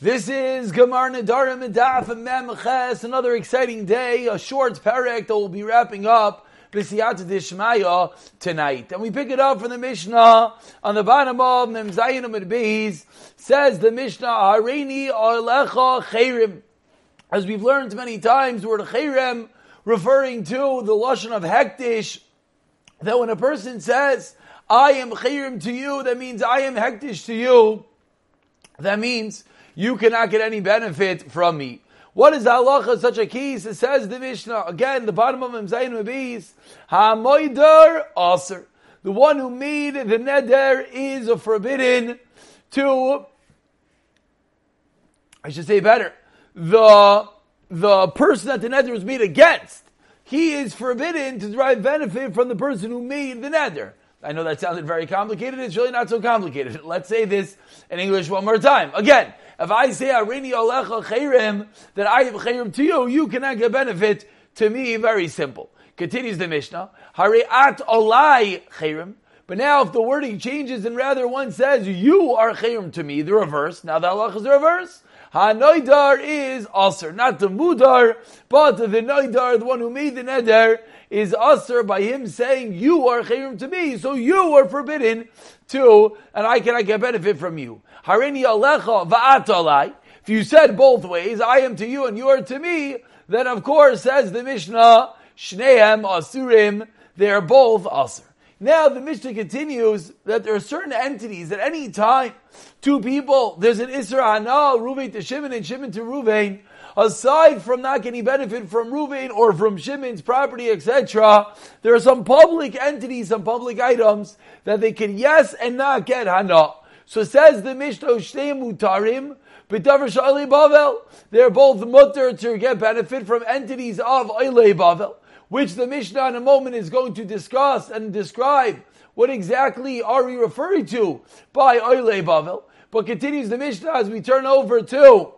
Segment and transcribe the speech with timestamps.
[0.00, 5.62] This is Gemar Nedarim and Memches, another exciting day, a short parak that will be
[5.62, 8.90] wrapping up B'siyat Dishmaya tonight.
[8.90, 13.04] And we pick it up from the Mishnah on the bottom of Mem Zayin Beis,
[13.36, 16.62] says the Mishnah, Hareini Alecha Chayrim.
[17.30, 19.48] As we've learned many times, the word Chayrem
[19.84, 22.18] referring to the Lashon of Hektish,
[23.00, 24.34] that when a person says,
[24.68, 27.84] I am Chayrim to you, that means I am Hektish to you,
[28.80, 29.44] that means
[29.74, 31.80] you cannot get any benefit from me.
[32.12, 33.66] What is the halacha such a case?
[33.66, 36.52] It says the Mishnah, again, the bottom of Mzayin Mabis,
[36.90, 38.66] HaMoidar Aser.
[39.02, 42.18] The one who made the neder is forbidden
[42.70, 43.26] to,
[45.42, 46.12] I should say better,
[46.54, 47.28] the,
[47.68, 49.82] the person that the neder was made against,
[50.22, 53.92] he is forbidden to derive benefit from the person who made the neder.
[54.22, 55.60] I know that sounded very complicated.
[55.60, 56.80] It's really not so complicated.
[56.84, 57.56] Let's say this
[57.90, 58.90] in English one more time.
[58.94, 63.58] Again, if I say Arini Olecha Chayrim, that I have Chayrim to you, you cannot
[63.58, 64.96] get benefit to me.
[64.96, 65.70] Very simple.
[65.96, 66.90] Continues the Mishnah.
[67.14, 69.14] Hariat Olai Chayrim.
[69.46, 73.22] But now if the wording changes and rather one says, you are Chayrim to me,
[73.22, 73.84] the reverse.
[73.84, 75.02] Now the Allah is the reverse.
[75.34, 78.14] Hanoidar is Aser, not the Mudar,
[78.48, 80.78] but the Noidar, the one who made the Neder,
[81.10, 85.28] is Aser by him saying, you are Chayrim to me, so you are forbidden
[85.68, 87.82] to, and I cannot get benefit from you.
[88.04, 89.94] Harini alecha va'atalai.
[90.22, 93.46] If you said both ways, I am to you and you are to me, then
[93.46, 98.22] of course, says the Mishnah, Shnehem Asurim, they are both Asur.
[98.60, 102.32] Now the Mishnah continues that there are certain entities at any time,
[102.80, 106.60] two people, there's an Isra Hana, Ruvain to Shimon and Shimon to Ruvain,
[106.96, 111.46] aside from not getting benefit from Ruvain or from Shimon's property, etc.,
[111.82, 116.26] there are some public entities, some public items that they can yes and not get
[116.26, 116.70] Hana.
[117.06, 119.36] So says the Mishnah, Shtei Mutarim,
[119.68, 121.02] B'davar Sha'alei Bavel.
[121.30, 125.16] They're both mutter to get benefit from entities of Oilei Bavel,
[125.48, 128.82] which the Mishnah in a moment is going to discuss and describe
[129.14, 131.20] what exactly are we referring to
[131.52, 132.62] by Oilei Bavel.
[132.90, 135.33] But continues the Mishnah as we turn over to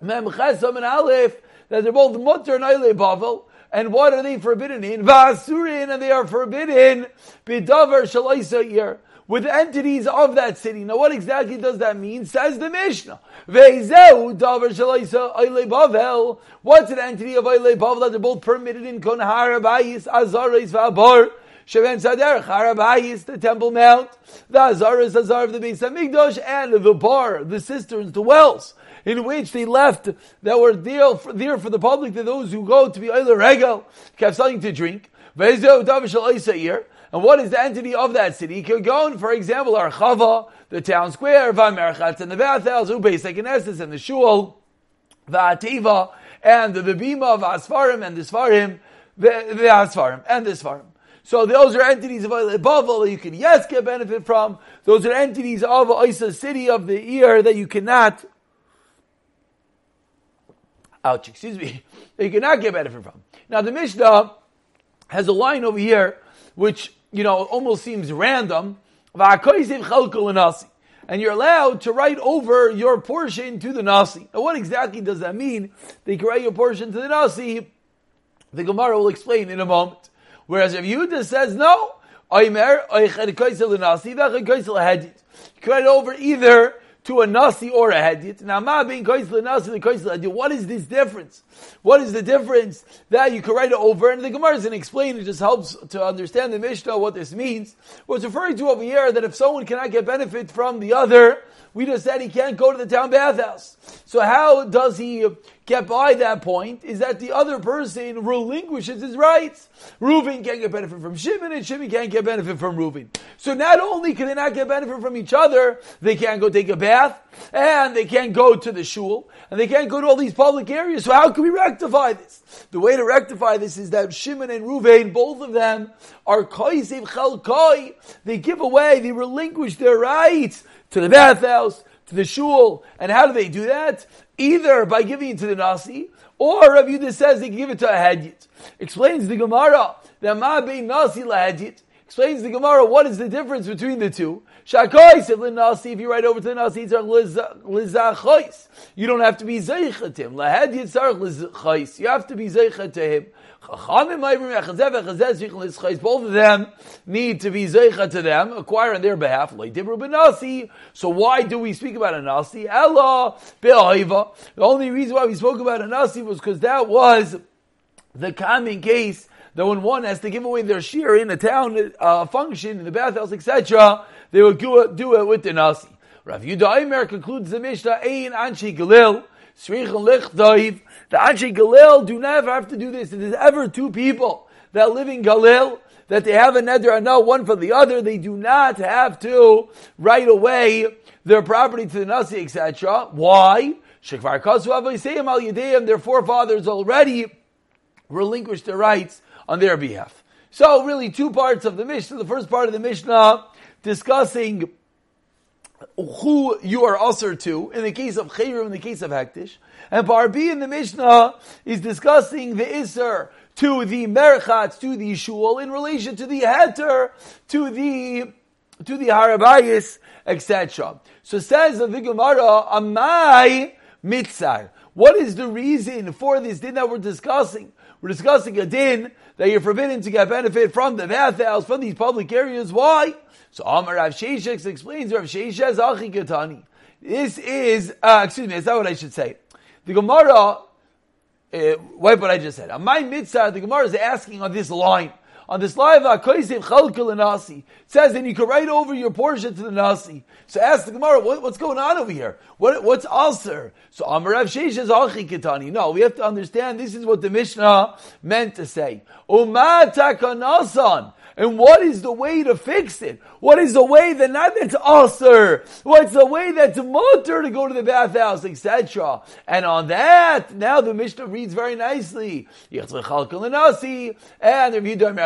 [0.00, 1.36] Mem Chesam and Aleph,
[1.68, 3.44] that they're both mutter and Oilei Bavel.
[3.72, 5.04] And what are they forbidden in?
[5.04, 7.06] Vasurin, and they are forbidden.
[7.46, 10.82] B'davar Shalaisa with entities of that city.
[10.82, 12.26] Now, what exactly does that mean?
[12.26, 13.20] Says the Mishnah.
[13.48, 16.40] Veizeu Davar Shalaisa Eile Bavel.
[16.62, 21.30] What's an entity of Eile Bavel that they're both permitted in Kon Harabayis, Azaris, Vabar,
[21.64, 24.10] Sheven Sader, Harabayis, the Temple Mount,
[24.48, 28.74] the Azaris, Azar of the Beis Hamikdash, and the Bar, the cisterns, the wells
[29.10, 30.08] in which they left
[30.42, 33.36] that were there for, there for the public, to those who go to be Eile
[33.36, 33.84] Regel,
[34.16, 35.10] have something to drink.
[35.36, 38.62] And what is the entity of that city?
[38.62, 43.98] Kirgon, for example, Archava, the town square, Vamerchatz, and the bathhouse, Ubei Knesses, and the
[43.98, 44.58] Shul,
[45.28, 46.12] Va'ativa,
[46.42, 48.78] and the Bima, V'asfarim, and the Svarim,
[49.18, 50.84] V'asfarim, and the Svarim.
[51.22, 54.58] So those are entities of Bavel that you can yes get benefit from.
[54.84, 58.24] Those are entities of Isa city of the ear that you cannot
[61.04, 61.82] ouch, excuse me,
[62.18, 63.22] you cannot get benefit from.
[63.48, 64.32] Now the Mishnah
[65.08, 66.18] has a line over here
[66.54, 68.78] which you know, almost seems random.
[71.08, 74.28] And you're allowed to write over your portion to the Nasi.
[74.32, 75.72] Now, what exactly does that mean?
[76.04, 77.72] They can write your portion to the Nasi.
[78.52, 80.10] The Gemara will explain in a moment.
[80.46, 81.94] Whereas if Yehuda says no,
[82.32, 82.50] you
[85.60, 86.74] can write over either
[87.04, 88.42] to a nasi or a hedit.
[88.42, 90.32] Now, ma being koisel nasi, koisel hedit.
[90.32, 91.42] What is this difference?
[91.82, 94.10] What is the difference that you can write it over?
[94.10, 95.16] And the Gemara to explain.
[95.16, 97.76] It just helps to understand the Mishnah what this means.
[98.06, 101.86] What's referring to over here that if someone cannot get benefit from the other, we
[101.86, 103.76] just said he can't go to the town bathhouse.
[104.04, 105.26] So how does he
[105.66, 106.82] get by that point?
[106.82, 109.68] Is that the other person relinquishes his rights.
[110.00, 113.08] Reuven can't get benefit from Shimon, and Shimon can't get benefit from Reuven.
[113.36, 116.68] So not only can they not get benefit from each other, they can't go take
[116.68, 117.20] a bath,
[117.52, 120.68] and they can't go to the shul, and they can't go to all these public
[120.70, 121.04] areas.
[121.04, 122.42] So how can we rectify this?
[122.72, 125.92] The way to rectify this is that Shimon and Reuven, both of them,
[126.26, 127.94] are koisev chalkoi.
[128.24, 132.84] They give away, they relinquish their rights to the bathhouse, to the shul.
[132.98, 134.06] And how do they do that?
[134.38, 137.88] Either by giving it to the Nasi, or Rav Yudah says they give it to
[137.88, 138.48] a Hedjit.
[138.78, 141.82] Explains the Gemara that Ma be Nasi lahedjit.
[142.04, 144.42] Explains the Gemara, what is the difference between the two?
[144.66, 146.80] Shakois, if you write over to the Nasi.
[148.96, 150.34] You don't have to be him.
[150.34, 152.00] Lahed yitzarch lizachois.
[152.00, 153.26] You have to be him.
[153.70, 154.10] Both
[156.24, 156.66] of them
[157.06, 159.54] need to be zeicha to them, acquire on their behalf.
[160.92, 162.68] So why do we speak about a nasi?
[162.68, 167.36] Ella The only reason why we spoke about a nasi was because that was
[168.12, 171.92] the common case that when one has to give away their shear in a town
[172.00, 175.88] uh, function, in the bathhouse, etc., they would do it, with the nasi.
[176.24, 179.22] Rav Yudah concludes the Mishnah, Ein Anshi Galil,
[179.56, 180.80] Srichel Lichtoiv,
[181.10, 183.12] the Anshi Galil do never have to do this.
[183.12, 185.78] If there's ever two people that live in Galil,
[186.08, 189.18] that they have a neder and no one for the other, they do not have
[189.20, 190.86] to right away
[191.24, 193.08] their property to the Nasi, etc.
[193.12, 193.74] Why?
[194.02, 197.26] Shekvar Kasu Al their forefathers already
[198.08, 200.24] relinquished their rights on their behalf.
[200.50, 202.18] So really two parts of the Mishnah.
[202.18, 203.46] The first part of the Mishnah
[203.82, 204.70] discussing
[205.96, 209.56] who you are usher to in the case of Chayrim, in the case of Hektish.
[209.90, 211.34] And part B in the Mishnah
[211.64, 217.10] is discussing the Isser to the Merchatz, to the Shul, in relation to the Heter,
[217.48, 218.32] to the
[218.84, 221.00] to the Harabayis, etc.
[221.22, 223.74] So says the Gemara, Amai
[224.04, 224.70] Mitzar.
[224.94, 227.72] What is the reason for this din that we're discussing?
[228.00, 231.94] We're discussing a din that you're forbidden to get benefit from the bathhouse, from these
[231.94, 232.72] public areas.
[232.72, 233.14] Why?
[233.52, 236.62] So Amar Rav Sheshes explains Rav Sheshes Achi Katani.
[237.02, 239.36] This is, uh, excuse me, is that what I should say?
[239.86, 240.58] The Gemara,
[241.52, 242.70] uh, what I just said.
[242.70, 245.12] On my mitzvah, the Gemara is asking on this line.
[245.48, 250.22] On this line, it says that you can write over your portion to the nasi.
[250.46, 252.38] So ask the Gemara, what, what's going on over here?
[252.58, 253.72] What, what's ulcer?
[253.90, 255.72] So Amarav Sheish is Achi Kitani.
[255.72, 259.02] No, we have to understand this is what the Mishnah meant to say.
[259.28, 259.94] Umat
[261.40, 263.18] and what is the way to fix it?
[263.40, 265.64] What is the way that not that's usher?
[265.84, 269.22] What's the way that's mutter to go to the bathhouse, etc.
[269.48, 272.46] And on that, now the Mishnah reads very nicely.
[272.70, 272.84] And
[274.74, 275.16] if you don't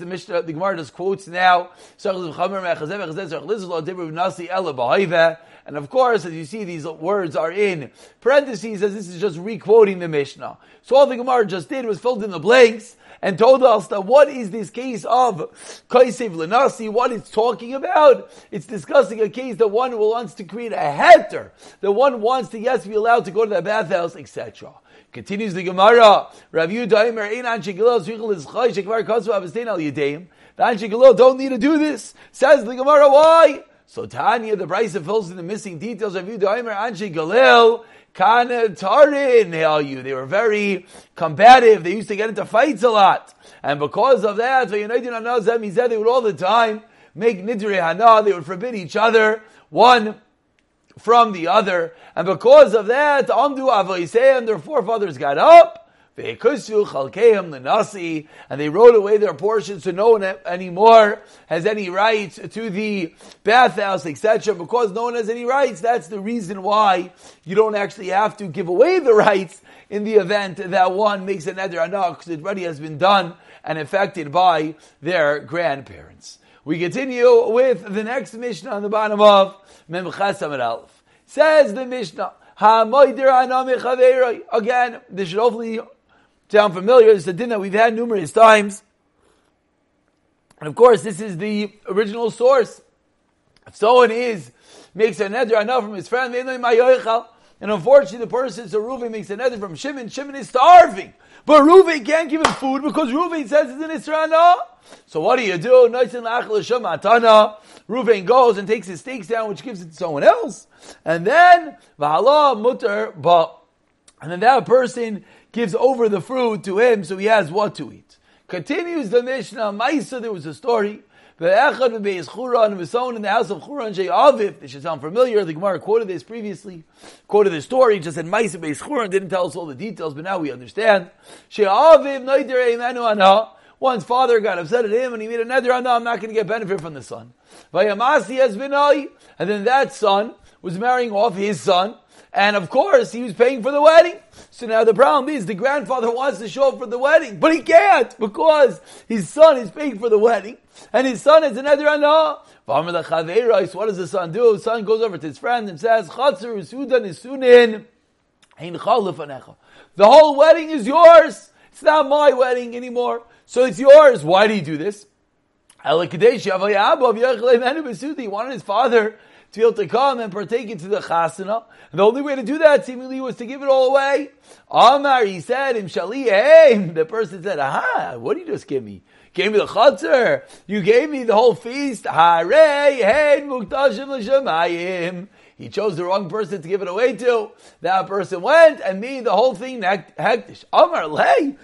[0.00, 1.70] the Mishnah, the Gemara just quotes now.
[5.64, 9.38] And of course, as you see, these words are in parentheses as this is just
[9.38, 10.58] re-quoting the Mishnah.
[10.82, 14.04] So all the Gemara just did was filled in the blanks and told us that
[14.04, 15.38] what is this case of
[15.88, 18.30] Kaisev Lenasi, what it's talking about.
[18.50, 22.58] It's discussing a case that one wants to create a heter, that one wants to,
[22.58, 24.72] yes, be allowed to go to the bathhouse, etc.
[25.12, 30.26] Continues the Gemara, Rav Yudaimer, Ein Anshigilel, Zvichel is Chay, Shekvar Kosu Avestain Al Yedeim.
[30.56, 32.14] The Anshigilel don't need to do this.
[32.32, 33.62] Says the Gemara, why?
[33.86, 39.88] So Tanya, the Brisa fills in the missing details of Yudaimer, Anshi Galil, Kana Tarin,
[39.88, 40.02] you.
[40.02, 41.82] They were very combative.
[41.84, 43.34] They used to get into fights a lot.
[43.62, 46.82] And because of that, they would all the time
[47.14, 48.22] make Nidri Hana.
[48.22, 50.20] They would forbid each other, one
[50.98, 51.94] from the other.
[52.14, 55.81] And because of that, Amdu Avoisei and their forefathers got up
[56.14, 57.54] and
[58.60, 63.14] they wrote away their portions so no one anymore has any rights to the
[63.44, 64.54] bathhouse, etc.
[64.54, 67.12] Because no one has any rights, that's the reason why
[67.44, 71.46] you don't actually have to give away the rights in the event that one makes
[71.46, 76.38] an neder anah, because it already has been done and affected by their grandparents.
[76.64, 79.56] We continue with the next Mishnah on the bottom of
[79.88, 81.02] Mem Chasam Aleph.
[81.26, 82.32] Says the Mishnah.
[84.52, 85.80] Again, this should hopefully
[86.52, 87.08] sound familiar.
[87.08, 88.82] It's a din that we've had numerous times.
[90.60, 92.82] And of course, this is the original source.
[93.66, 94.52] If someone is,
[94.94, 99.36] makes a neder enough from his friend, and unfortunately the person, so Reuven makes a
[99.36, 101.14] neder from Shimon, Shimon is starving.
[101.46, 104.58] But Reuven can't give him food because Reuven says it's in Israel.
[105.06, 105.88] So what do you do?
[107.88, 110.66] Reuven goes and takes his steaks down, which gives it to someone else.
[111.04, 113.58] And then, mutter, but,
[114.20, 117.92] and then that person gives over the fruit to him so he has what to
[117.92, 118.18] eat.
[118.48, 121.02] Continues the Mishnah, Maisa, there was a story.
[121.38, 124.60] The Echad Beis Churan was sown in the house of Churan Aviv.
[124.60, 125.44] This should sound familiar.
[125.44, 126.84] The Gemara quoted this previously.
[127.26, 130.24] Quoted the story, just said Maisa Beis Churan, didn't tell us all the details, but
[130.24, 131.10] now we understand.
[131.50, 133.52] Aviv Noider Eimenu Anah.
[133.80, 136.28] One's father got upset at him and he made a neder, no, I'm not going
[136.28, 137.32] to get benefit from the son.
[137.74, 141.96] Vayamasi has been and then that son was marrying off his son,
[142.32, 144.14] and of course, he was paying for the wedding.
[144.50, 147.52] So now the problem is the grandfather wants to show up for the wedding, but
[147.52, 150.56] he can't because his son is paying for the wedding,
[150.92, 152.38] and his son is another anah.
[152.64, 154.54] What does the son do?
[154.54, 156.14] His son goes over to his friend and says, The
[159.98, 161.50] whole wedding is yours.
[161.70, 163.24] It's not my wedding anymore.
[163.46, 164.24] So it's yours.
[164.24, 165.06] Why do you do this?
[165.82, 165.88] He
[168.28, 169.18] wanted his father
[169.52, 171.64] to be able to come and partake into the chasana.
[171.90, 174.30] And the only way to do that seemingly was to give it all away.
[174.70, 178.92] Amar, he said, Im The person said, aha, what did you just give me?
[178.94, 179.00] You
[179.34, 180.42] Gave me the chutzner.
[180.66, 182.06] You gave me the whole feast.
[182.06, 185.28] Hare, hey, muktashim l'shamayim.
[185.62, 187.52] He chose the wrong person to give it away to.
[187.82, 190.64] That person went and made the whole thing hektish.
[190.72, 191.56] Amar lei.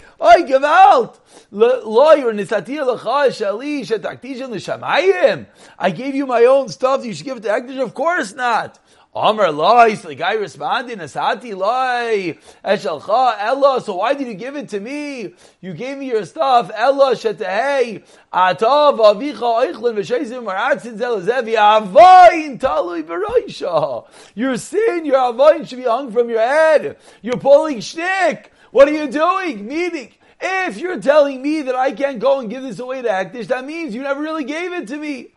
[1.50, 5.46] Lawyer l'cha shali shetaktishin l'shamayim.
[5.76, 7.04] I gave you my own stuff.
[7.04, 7.82] You should give it to hektish.
[7.82, 8.78] Of course not.
[9.14, 14.54] Amar loy, so the guy responded, Asati loy, Eshalcha, Ella, so why did you give
[14.54, 15.34] it to me?
[15.60, 23.02] You gave me your stuff, Ella, Shetehei, Atav, Avicha, Eichlin, Veshezim, Maratzin, Zelazevi, Avain, Talui,
[23.02, 24.06] Beroisha.
[24.34, 26.98] Your sin, your Avain should be hung from your head.
[27.22, 28.52] You're pulling shtick.
[28.70, 29.66] What are you doing?
[29.66, 33.46] Meaning, if you're telling me that I can't go and give this away to Hektish,
[33.46, 35.28] that means you never really gave it to me.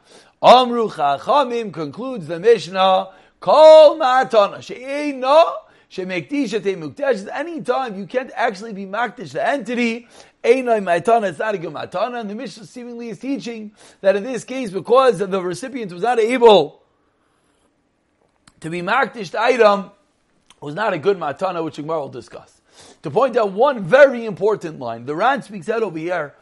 [0.44, 3.10] Amru Chachamim concludes the Mishnah,
[3.42, 5.56] Kol matana she'eino
[5.90, 10.08] she'mektisha te Any time you can't actually be maktish the entity,
[10.44, 11.30] einoi matana.
[11.30, 12.22] It's not a good matana.
[12.22, 13.72] And the Mishnah seemingly is teaching
[14.02, 16.84] that in this case, because the recipient was not able
[18.60, 19.90] to be maktish the item,
[20.62, 22.62] was not a good matana, which Gemara will discuss.
[23.02, 26.36] To point out one very important line, the Ran speaks out over here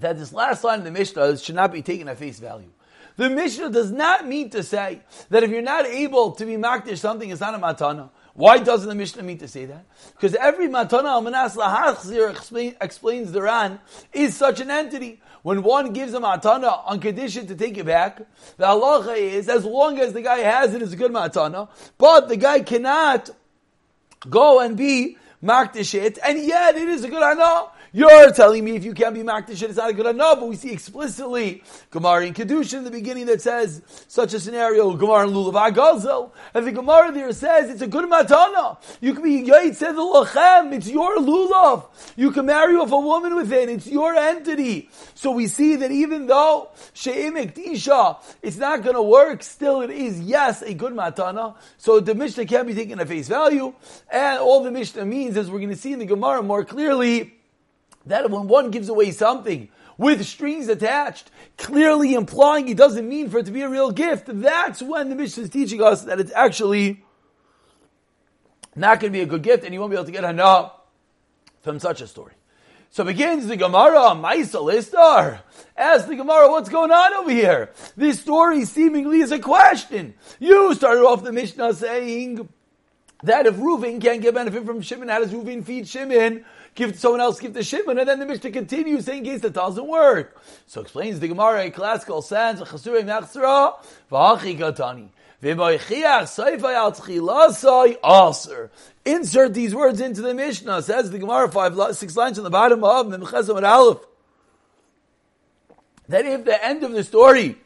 [0.00, 2.70] that this last line in the Mishnah should not be taken at face value.
[3.16, 6.98] The Mishnah does not mean to say that if you're not able to be makdish
[6.98, 8.10] something, it's not a matana.
[8.34, 9.86] Why doesn't the Mishnah mean to say that?
[10.12, 13.80] Because every matana al manas lahachzir explains the Ran
[14.12, 15.22] is such an entity.
[15.42, 18.18] When one gives a matana on condition to take it back,
[18.58, 21.68] the halacha is as long as the guy has it, it's a good matana.
[21.96, 23.30] But the guy cannot
[24.28, 27.68] go and be makdish it, and yet it is a good anah.
[27.92, 30.56] You're telling me if you can't be makdish it's not a good enough, but we
[30.56, 35.34] see explicitly Gemara in Kiddushin in the beginning that says such a scenario, Gemara in
[35.34, 38.78] Lulav Agazel, and the Gemara there says it's a good matana.
[39.00, 41.86] You can be Yait the Lachem, it's your Lulav.
[42.16, 44.90] You can marry off a woman with it, it's your entity.
[45.14, 50.20] So we see that even though She'im Ektisha, it's not gonna work, still it is,
[50.20, 51.56] yes, a good matana.
[51.78, 53.74] So the Mishnah can't be taken at face value,
[54.10, 57.35] and all the Mishnah means, as we're gonna see in the Gemara more clearly,
[58.06, 63.38] that when one gives away something with strings attached, clearly implying it doesn't mean for
[63.38, 66.32] it to be a real gift, that's when the Mishnah is teaching us that it's
[66.32, 67.04] actually
[68.74, 70.72] not going to be a good gift and you won't be able to get hana
[71.62, 72.34] from such a story.
[72.90, 75.40] So begins the Gemara, Maisal Istar.
[75.76, 77.70] Ask the Gemara, what's going on over here?
[77.96, 80.14] This story seemingly is a question.
[80.38, 82.48] You started off the Mishnah saying
[83.22, 86.44] that if Reuven can't get benefit from Shimon, how does Reuven feed Shimon?
[86.76, 89.86] Give someone else give the shimon, and then the Mishnah continues saying case that doesn't
[89.86, 90.40] work.
[90.68, 92.60] So explains the Gemara a classical sense.
[99.04, 102.84] Insert these words into the Mishnah, says the Gemara five, six lines on the bottom
[102.84, 103.98] of Memchezom Aleph.
[106.08, 107.56] That if the end of the story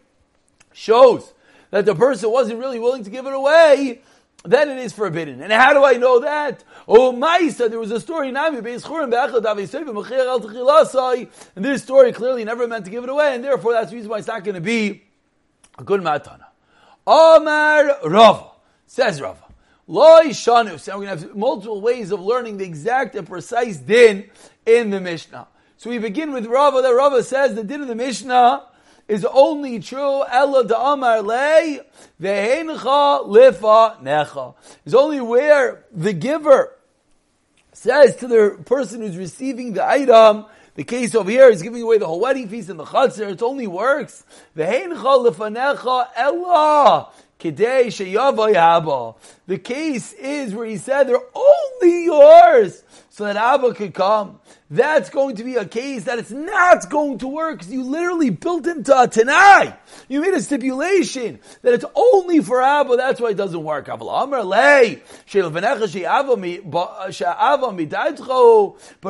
[0.72, 1.32] shows
[1.70, 4.00] that the person wasn't really willing to give it away,
[4.44, 5.42] then it is forbidden.
[5.42, 6.64] And how do I know that?
[6.88, 8.56] Oh, Maisa, there was a story in and
[11.64, 14.18] this story clearly never meant to give it away, and therefore that's the reason why
[14.18, 15.02] it's not going to be
[15.78, 16.46] a good matana.
[17.06, 18.50] Omar Rava,
[18.86, 19.44] says Rava.
[19.86, 20.78] Loi Shanu.
[20.78, 24.30] So we're going to have multiple ways of learning the exact and precise din
[24.64, 25.48] in the Mishnah.
[25.78, 28.69] So we begin with Rava, that Rava says the din of the Mishnah
[29.10, 31.80] is only true Ella da Amar Le
[32.22, 34.54] Vehencha Lifa Necha.
[34.84, 36.76] Is only where the giver
[37.72, 41.98] says to the person who's receiving the item, the case over here is giving away
[41.98, 44.22] the whole wedding feast and the chutzner, it only works.
[44.54, 44.64] The
[49.58, 54.38] case is where he said they're only yours so that Abba could come.
[54.70, 58.30] That's going to be a case that it's not going to work because you literally
[58.30, 59.74] built into a Tanai.
[60.08, 62.96] You made a stipulation that it's only for Abba.
[62.96, 63.86] That's why it doesn't work.
[63.86, 63.98] But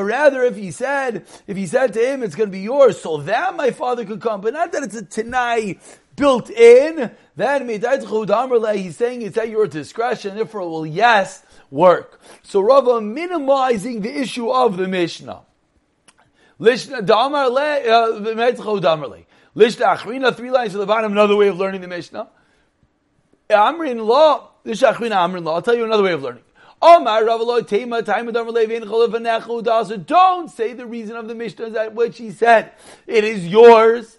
[0.05, 3.19] rather, if he said, if he said to him, it's going to be yours, so
[3.19, 5.79] that my father could come, but not that it's a Tanai
[6.17, 12.21] built in, then he's saying it's at your discretion, therefore it will yes work.
[12.43, 15.43] So Rava minimizing the issue of the Mishnah.
[16.59, 19.21] Lishna damar le uh, damar le.
[19.57, 21.13] Lishna achrina three lines to the bottom.
[21.13, 22.29] Another way of learning the Mishnah.
[23.49, 24.51] Amrin law.
[24.65, 25.55] Lishna achrina amrin law.
[25.55, 26.45] I'll tell you another way of learning.
[26.83, 27.05] Don't
[30.49, 32.73] say the reason of the Mishnah is that which he said.
[33.07, 34.19] It is yours.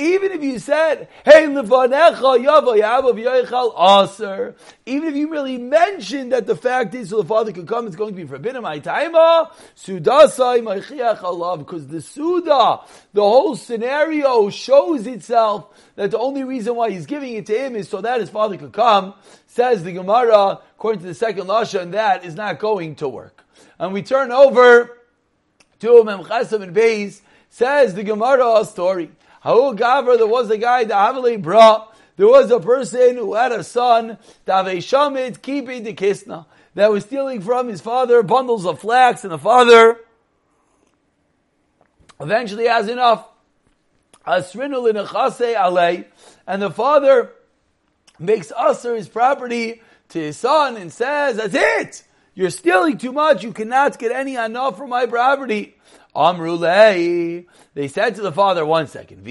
[0.00, 6.32] Even if you said, "Hey, levanecha yavo yav yoichal aser," even if you really mentioned
[6.32, 8.62] that the fact is, so the father could come, it's going to be forbidden.
[8.62, 12.80] My taima sudasai ma'chiach Allah, because the suda,
[13.12, 15.66] the whole scenario shows itself
[15.96, 18.56] that the only reason why he's giving it to him is so that his father
[18.56, 19.12] could come.
[19.48, 23.44] Says the Gemara, according to the second lasha, and that is not going to work.
[23.78, 24.96] And we turn over
[25.80, 27.20] to Memchasam and Beis.
[27.50, 29.10] Says the Gemara story.
[29.40, 33.52] How Gavra, there was a guy, the Havale Bra, there was a person who had
[33.52, 36.44] a son, Dave Shamit Kipi de Kisna,
[36.74, 39.98] that was stealing from his father bundles of flax, and the father
[42.20, 43.26] eventually has enough.
[44.26, 46.04] Asrinul in alei,
[46.46, 47.32] and the father
[48.18, 49.80] makes usher his property
[50.10, 52.04] to his son and says, That's it!
[52.34, 55.76] You're stealing too much, you cannot get any enough from my property.
[56.14, 57.46] Amrulei.
[57.74, 59.26] They said to the father, one second,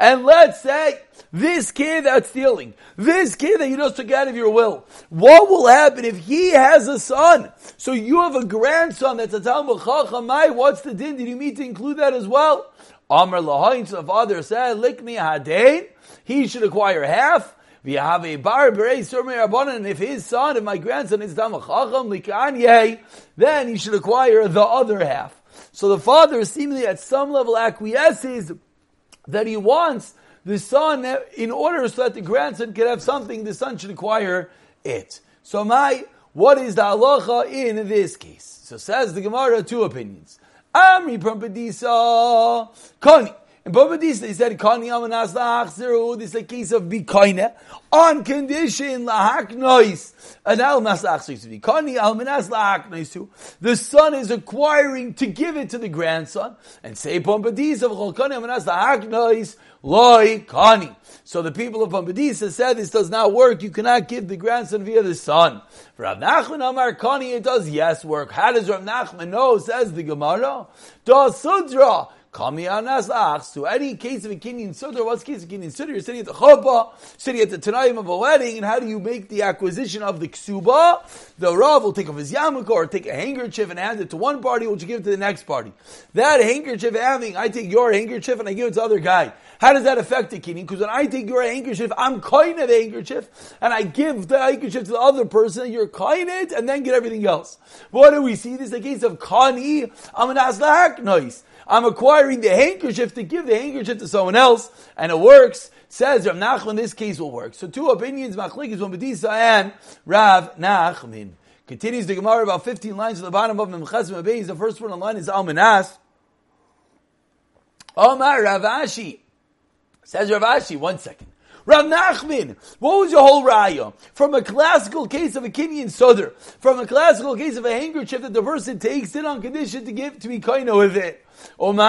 [0.00, 1.00] and let's say
[1.32, 5.50] this kid that's stealing, this kid that you just took out of your will, what
[5.50, 7.52] will happen if he has a son?
[7.76, 11.16] So you have a grandson that's a Talmud Chachamai, what's the din?
[11.16, 12.72] Did you mean to include that as well?
[13.10, 15.88] Amr Lahain, so the father said, Likni Hadain,
[16.24, 17.56] he should acquire half.
[17.84, 23.00] We have a bar and if his son, if my grandson is Damachacham Likanye,
[23.36, 25.40] then he should acquire the other half.
[25.72, 28.52] So the father seemingly at some level acquiesces
[29.28, 31.06] that he wants the son
[31.36, 34.50] in order so that the grandson can have something, the son should acquire
[34.84, 35.20] it.
[35.42, 38.60] So my, what is the halacha in this case?
[38.64, 40.38] So says the Gemara, two opinions.
[40.74, 42.68] Amri Prampadisa,
[43.00, 43.34] Kani.
[43.68, 47.52] In Babadis, they said, Kani amanas lahachzeru, this is a case of bikoine,
[47.92, 50.14] on condition lahaknois,
[50.46, 51.60] an al masachzeru.
[51.60, 53.28] Kani almanas lahaknoisu,
[53.60, 58.40] the son is acquiring to give it to the grandson, and say Babadis of Kani
[58.40, 60.96] amanas lahaknois, loy kani.
[61.24, 63.62] So the people of Pamadisa said this does not work.
[63.62, 65.60] You cannot give the grandson via the son.
[65.94, 68.32] For Rav Nachman Amar Kani, it does yes work.
[68.32, 69.58] How does Rav Nachman know?
[69.58, 70.66] Says the Gemara.
[71.04, 72.08] Does Sudra.
[72.30, 75.88] So any case of a Kenyan Sudar, what's the case of Kenyan Sudar?
[75.88, 78.86] You're sitting at the Chopa, sitting at the Tanayim of a wedding, and how do
[78.86, 81.34] you make the acquisition of the Ksuba?
[81.38, 84.16] The Rav will take off his yarmulke or take a handkerchief and hand it to
[84.16, 85.72] one party, which you give to the next party.
[86.14, 89.32] That handkerchief having, I take your handkerchief and I give it to the other guy.
[89.60, 90.66] How does that affect the Kenyan?
[90.66, 94.84] Because when I take your handkerchief, I'm of the handkerchief, and I give the handkerchief
[94.84, 97.58] to the other person, you're kind it, and then get everything else.
[97.90, 98.56] What do we see?
[98.56, 101.42] This is the case of Kani, I'm an Aslahak noise.
[101.66, 105.70] I'm acquiring the handkerchief to give the handkerchief to someone else, and it works.
[105.90, 107.54] Says Rav Nachman, this case will work.
[107.54, 109.72] So two opinions, Machlik is one Bedisa and
[110.04, 111.30] Rav Nachman.
[111.66, 114.46] Continues the Gemara about 15 lines at the bottom of Memchaz Mabez.
[114.46, 115.96] The first one on line is Almanas.
[117.96, 119.20] Omar Rav Ashi.
[120.08, 121.26] Says Rav Ashi, one second.
[121.66, 123.92] Rav Nachman, what was your whole raya?
[124.14, 128.22] From a classical case of a Kenyan soder, from a classical case of a handkerchief
[128.22, 131.26] that the person takes it on condition to give to be kind with it.
[131.58, 131.80] Maybe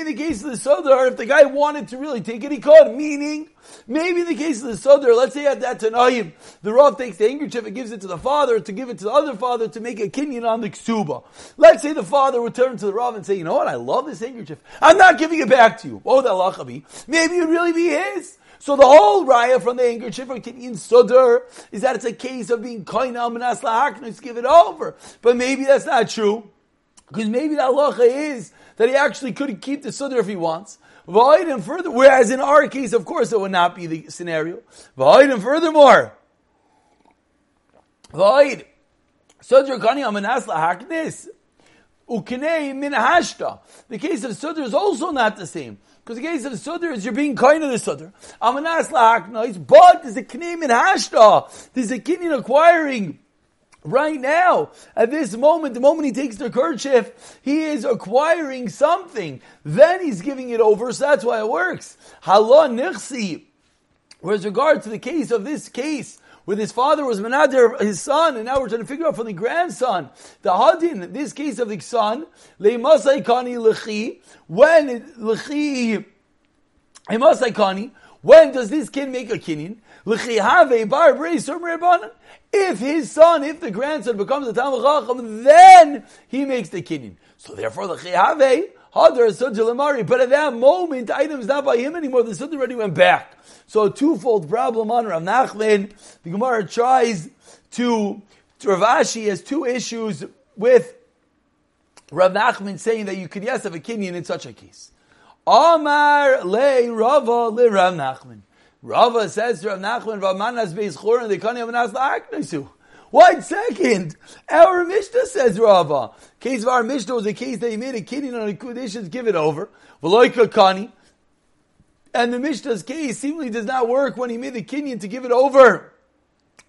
[0.00, 2.58] in the case of the Sodar, if the guy wanted to really take it, he
[2.58, 2.94] could.
[2.94, 3.48] Meaning,
[3.86, 6.32] maybe in the case of the Sodar, let's say at that Tanayim,
[6.62, 9.04] the Rav takes the handkerchief and gives it to the father to give it to
[9.04, 11.24] the other father to make a kinyan on the Ksuba.
[11.56, 13.76] Let's say the father would turn to the Rav and say, you know what, I
[13.76, 14.58] love this handkerchief.
[14.80, 16.00] I'm not giving it back to you.
[16.04, 16.84] Would that be?
[17.06, 18.36] Maybe it really be his.
[18.58, 22.50] So the whole raya from the handkerchief of Kinyan Sudr is that it's a case
[22.50, 24.96] of being koina minas lahaknus, give it over.
[25.22, 26.50] But maybe that's not true.
[27.08, 30.78] Because maybe the halacha is that he actually could keep the Sudr if he wants.
[31.06, 34.60] And further, whereas in our case, of course, it would not be the scenario.
[34.96, 36.14] And furthermore,
[38.12, 38.64] Void.
[39.42, 41.28] Sudr kani minas lahaknus.
[42.08, 43.60] Ukinei min hashta.
[43.88, 45.78] The case of Sudr is also not the same.
[46.08, 48.14] Because the case of the Sudr is you're being kind of the Sudr.
[48.40, 51.70] Amanas lahaknois, but there's a kneim in hashta.
[51.74, 53.18] There's a kinyan acquiring
[53.84, 59.42] right now, at this moment, the moment he takes the kerchief, he is acquiring something.
[59.66, 61.98] Then he's giving it over, so that's why it works.
[62.22, 63.44] Halon nirsi.
[64.20, 66.18] Whereas regard to the case of this case,
[66.48, 69.26] where his father was Menader, his son, and now we're trying to figure out from
[69.26, 70.08] the grandson.
[70.40, 72.26] The Hadin, this case of the son,
[72.58, 76.06] Leimasai Kani Lechi, when Lechi,
[77.10, 77.90] Leimasai Kani,
[78.22, 79.76] When does this kid make a kinyan?
[82.50, 87.16] If his son, if the grandson becomes a Talmud Chacham, then he makes the kinyan.
[87.36, 92.22] So therefore, the hadar But at that moment, the item is not by him anymore.
[92.22, 93.36] The sudja already went back.
[93.66, 95.92] So a twofold problem on Rav Nachman.
[96.22, 97.28] The Gemara tries
[97.72, 98.22] to.
[98.64, 100.24] Rav Ashi has two issues
[100.56, 100.94] with
[102.10, 104.90] Rav Nachman saying that you could yes have a kinyan in such a case.
[105.46, 108.40] Amar le Rava le Rav Nachman.
[108.82, 112.68] Rava says to Rav Nachman, Rav Manas beis chur and the kani amanas la'aknesu.
[113.10, 114.16] One second.
[114.48, 116.10] Our Mishnah says Rava.
[116.40, 119.08] Case of our Mishnah was a case that he made a kinyan on a conditions,
[119.08, 119.70] give it over.
[120.02, 120.92] V'loika kani.
[122.14, 125.24] And the Mishnah's case seemingly does not work when he made the kinyan to give
[125.24, 125.92] it over.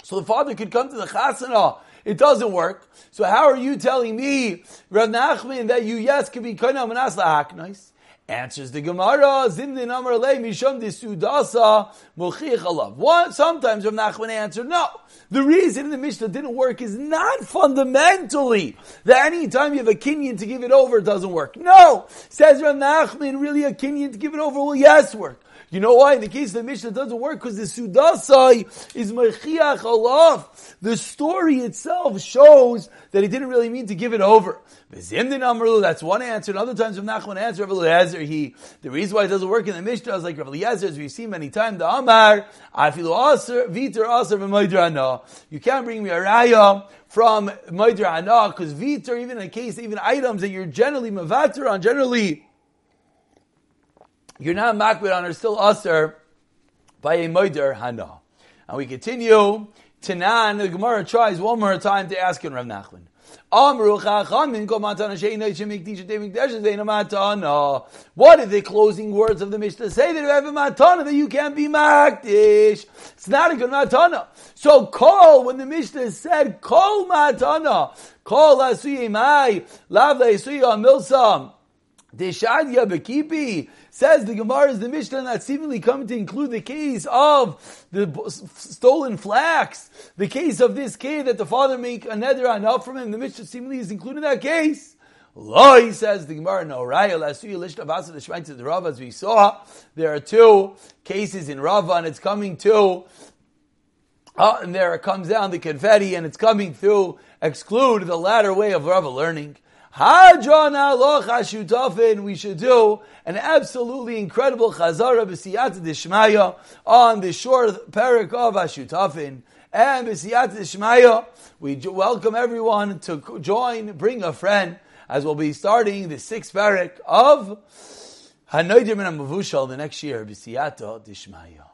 [0.03, 2.87] So the father could come to the chasana it doesn't work.
[3.11, 7.15] So how are you telling me, Rav Nachman, that you yes could be kana manas
[7.15, 7.91] lahaknais?
[8.29, 12.93] Answers the Gemara, Zimdin Amar Le Misham Disudasa Mochich Alav.
[12.93, 14.85] One, sometimes Rav Nachman answered, no.
[15.31, 19.95] The reason the Mishnah didn't work is not fundamentally that any time you have a
[19.95, 21.57] kinyan to give it over, it doesn't work.
[21.57, 22.05] No!
[22.29, 25.41] Says Rav Nachman, really a kinyan to give it over will yes work.
[25.71, 26.15] You know why?
[26.15, 30.75] In the case of the Mishnah, it doesn't work because the Sudasai is Mechiach Alaf.
[30.81, 34.59] The story itself shows that he didn't really mean to give it over.
[34.89, 36.51] That's one answer.
[36.51, 39.67] And other times, Rav Nachman answer, Rav Eliezer, he, the reason why it doesn't work
[39.67, 43.33] in the Mishnah is like Rav Eliezer, as we've seen many times, the Amar, Afilu
[43.33, 49.37] Aser, Vitor Aser, You can't bring me a raya from Moidir Ana, because Vitor, even
[49.37, 52.48] in a case, even items that you're generally Mavatir on, generally,
[54.39, 56.15] you're not makbid on are still usher
[57.01, 58.19] by a moider hana.
[58.67, 59.67] And we continue.
[60.01, 63.01] Tanan, the Gemara tries one more time to ask in Rav Nachman.
[63.51, 63.79] What
[68.39, 71.27] are the closing words of the Mishnah say that you have a matana that you
[71.27, 72.85] can't be makdish?
[73.13, 74.27] It's not a good matana.
[74.53, 81.51] So call when the Mishnah said call matana, call asuyi mai, lav asuyi milsam.
[82.15, 87.05] Deshadya bekipi says the Gemara is the Mishnah that seemingly come to include the case
[87.05, 92.47] of the stolen flax, the case of this cave that the father make a nether
[92.47, 93.11] enough from him.
[93.11, 94.95] The Mishnah seemingly is including that case.
[95.35, 99.61] Lo, he says the Gemara no the Rava as we saw.
[99.95, 103.05] There are two cases in Rava, and it's coming to.
[104.35, 108.53] Uh, and there it comes down the confetti, and it's coming through exclude the latter
[108.53, 109.57] way of Rava learning.
[109.91, 110.73] Hadron
[112.23, 119.41] we should do an absolutely incredible chazara b'siyat dishmaya on the short parak of Hashutafin.
[119.73, 121.25] And b'siyat dishmaya,
[121.59, 126.99] we welcome everyone to join, bring a friend, as we'll be starting the sixth parak
[127.07, 127.57] of
[128.51, 131.68] Hanoidim and Mavushal the next year, b'siyata dishmaya.